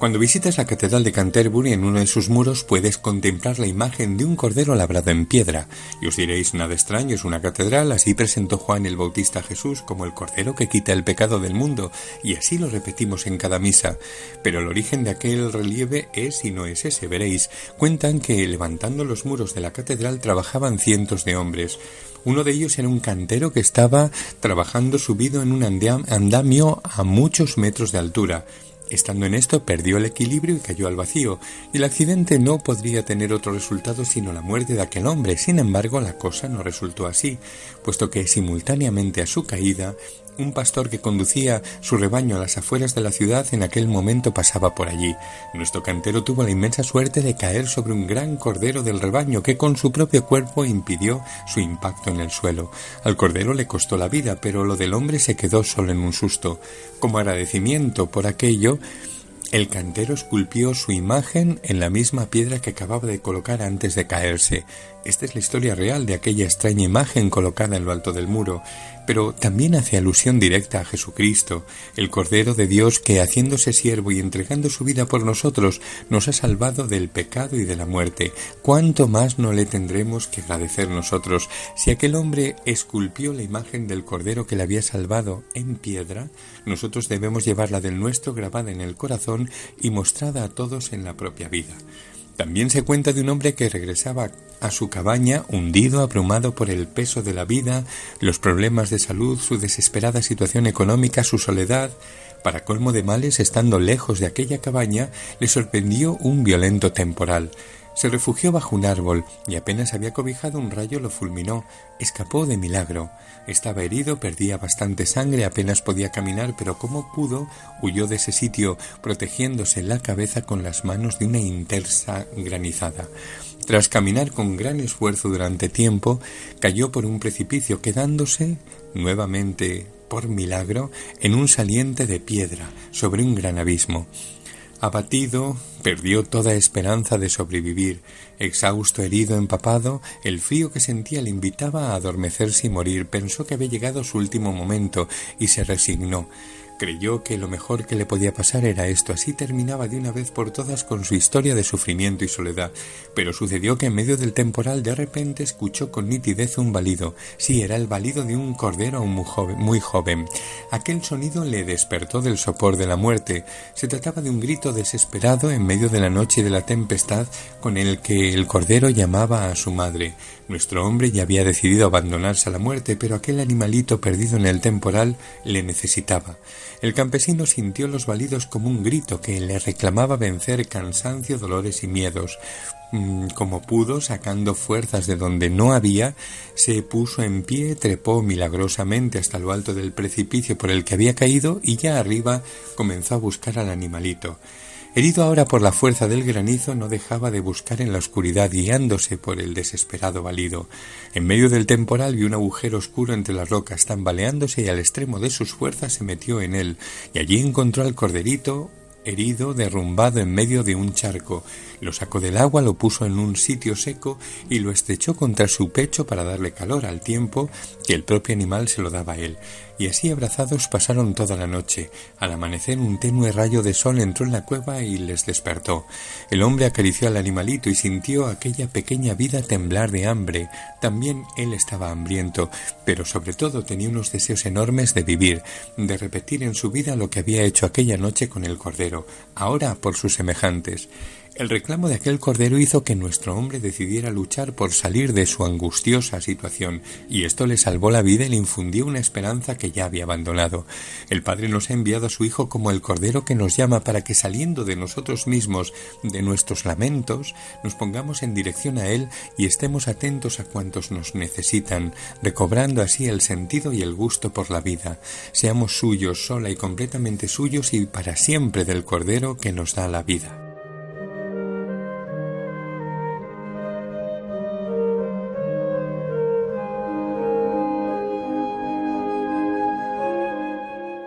[0.00, 4.16] Cuando visitas la Catedral de Canterbury, en uno de sus muros puedes contemplar la imagen
[4.16, 5.68] de un cordero labrado en piedra.
[6.00, 9.82] Y os diréis, nada extraño, es una catedral, así presentó Juan el Bautista a Jesús
[9.82, 11.92] como el cordero que quita el pecado del mundo,
[12.24, 13.98] y así lo repetimos en cada misa.
[14.42, 17.50] Pero el origen de aquel relieve es y no es ese, veréis.
[17.76, 21.78] Cuentan que levantando los muros de la catedral trabajaban cientos de hombres.
[22.24, 24.10] Uno de ellos era un cantero que estaba
[24.40, 28.46] trabajando subido en un andamio a muchos metros de altura.
[28.90, 31.38] Estando en esto, perdió el equilibrio y cayó al vacío,
[31.72, 35.38] y el accidente no podría tener otro resultado sino la muerte de aquel hombre.
[35.38, 37.38] Sin embargo, la cosa no resultó así,
[37.84, 39.94] puesto que simultáneamente a su caída,
[40.40, 44.32] un pastor que conducía su rebaño a las afueras de la ciudad en aquel momento
[44.32, 45.14] pasaba por allí.
[45.54, 49.56] Nuestro cantero tuvo la inmensa suerte de caer sobre un gran cordero del rebaño que
[49.56, 52.70] con su propio cuerpo impidió su impacto en el suelo.
[53.04, 56.12] Al cordero le costó la vida, pero lo del hombre se quedó solo en un
[56.12, 56.60] susto.
[56.98, 58.78] Como agradecimiento por aquello,
[59.52, 64.06] el cantero esculpió su imagen en la misma piedra que acababa de colocar antes de
[64.06, 64.64] caerse.
[65.04, 68.62] Esta es la historia real de aquella extraña imagen colocada en lo alto del muro,
[69.06, 71.64] pero también hace alusión directa a Jesucristo,
[71.96, 76.32] el Cordero de Dios que, haciéndose siervo y entregando su vida por nosotros, nos ha
[76.32, 78.32] salvado del pecado y de la muerte.
[78.62, 84.04] ¿Cuánto más no le tendremos que agradecer nosotros si aquel hombre esculpió la imagen del
[84.04, 86.28] Cordero que le había salvado en piedra?
[86.66, 91.16] Nosotros debemos llevarla del nuestro grabada en el corazón y mostrada a todos en la
[91.16, 91.74] propia vida.
[92.40, 94.30] También se cuenta de un hombre que regresaba
[94.62, 97.84] a su cabaña hundido, abrumado por el peso de la vida,
[98.18, 101.90] los problemas de salud, su desesperada situación económica, su soledad.
[102.42, 107.50] Para colmo de males, estando lejos de aquella cabaña, le sorprendió un violento temporal.
[107.94, 111.64] Se refugió bajo un árbol y apenas había cobijado un rayo lo fulminó.
[111.98, 113.10] Escapó de milagro.
[113.46, 117.48] Estaba herido, perdía bastante sangre, apenas podía caminar, pero como pudo,
[117.82, 123.08] huyó de ese sitio, protegiéndose la cabeza con las manos de una intensa granizada.
[123.66, 126.20] Tras caminar con gran esfuerzo durante tiempo,
[126.60, 128.58] cayó por un precipicio, quedándose
[128.94, 130.90] nuevamente, por milagro,
[131.20, 134.06] en un saliente de piedra, sobre un gran abismo.
[134.80, 138.02] Abatido, perdió toda esperanza de sobrevivir.
[138.38, 143.06] Exhausto, herido, empapado, el frío que sentía le invitaba a adormecerse y morir.
[143.06, 145.08] Pensó que había llegado su último momento
[145.38, 146.28] y se resignó.
[146.80, 150.30] Creyó que lo mejor que le podía pasar era esto, así terminaba de una vez
[150.30, 152.72] por todas con su historia de sufrimiento y soledad.
[153.14, 157.14] Pero sucedió que en medio del temporal de repente escuchó con nitidez un balido.
[157.36, 160.24] Sí, era el balido de un cordero aún muy joven, muy joven.
[160.70, 163.44] Aquel sonido le despertó del sopor de la muerte.
[163.74, 167.28] Se trataba de un grito desesperado en medio de la noche de la tempestad
[167.60, 170.14] con el que el cordero llamaba a su madre.
[170.48, 174.60] Nuestro hombre ya había decidido abandonarse a la muerte, pero aquel animalito perdido en el
[174.60, 175.14] temporal
[175.44, 176.38] le necesitaba.
[176.82, 181.86] El campesino sintió los balidos como un grito que le reclamaba vencer cansancio, dolores y
[181.86, 182.36] miedos.
[182.90, 186.16] Mm, como pudo, sacando fuerzas de donde no había,
[186.56, 191.14] se puso en pie, trepó milagrosamente hasta lo alto del precipicio por el que había
[191.14, 192.42] caído y ya arriba
[192.74, 194.36] comenzó a buscar al animalito.
[194.92, 199.18] Herido ahora por la fuerza del granizo, no dejaba de buscar en la oscuridad, guiándose
[199.18, 200.68] por el desesperado balido.
[201.14, 205.20] En medio del temporal vio un agujero oscuro entre las rocas, tambaleándose y al extremo
[205.20, 206.76] de sus fuerzas se metió en él,
[207.14, 208.72] y allí encontró al corderito
[209.04, 211.44] herido, derrumbado en medio de un charco.
[211.80, 214.18] Lo sacó del agua, lo puso en un sitio seco
[214.48, 217.48] y lo estrechó contra su pecho para darle calor al tiempo
[217.86, 219.38] que el propio animal se lo daba a él.
[219.78, 221.90] Y así abrazados pasaron toda la noche.
[222.18, 225.86] Al amanecer un tenue rayo de sol entró en la cueva y les despertó.
[226.30, 230.50] El hombre acarició al animalito y sintió aquella pequeña vida temblar de hambre.
[230.82, 232.50] También él estaba hambriento,
[232.84, 235.42] pero sobre todo tenía unos deseos enormes de vivir,
[235.78, 238.58] de repetir en su vida lo que había hecho aquella noche con el
[239.34, 240.88] ahora por sus semejantes.
[241.40, 245.46] El reclamo de aquel cordero hizo que nuestro hombre decidiera luchar por salir de su
[245.46, 249.86] angustiosa situación, y esto le salvó la vida y le infundió una esperanza que ya
[249.86, 250.66] había abandonado.
[251.08, 254.04] El Padre nos ha enviado a su Hijo como el cordero que nos llama para
[254.04, 255.72] que saliendo de nosotros mismos,
[256.02, 257.34] de nuestros lamentos,
[257.64, 259.08] nos pongamos en dirección a Él
[259.38, 264.50] y estemos atentos a cuantos nos necesitan, recobrando así el sentido y el gusto por
[264.50, 265.00] la vida.
[265.32, 270.02] Seamos suyos, sola y completamente suyos y para siempre del cordero que nos da la
[270.02, 270.49] vida.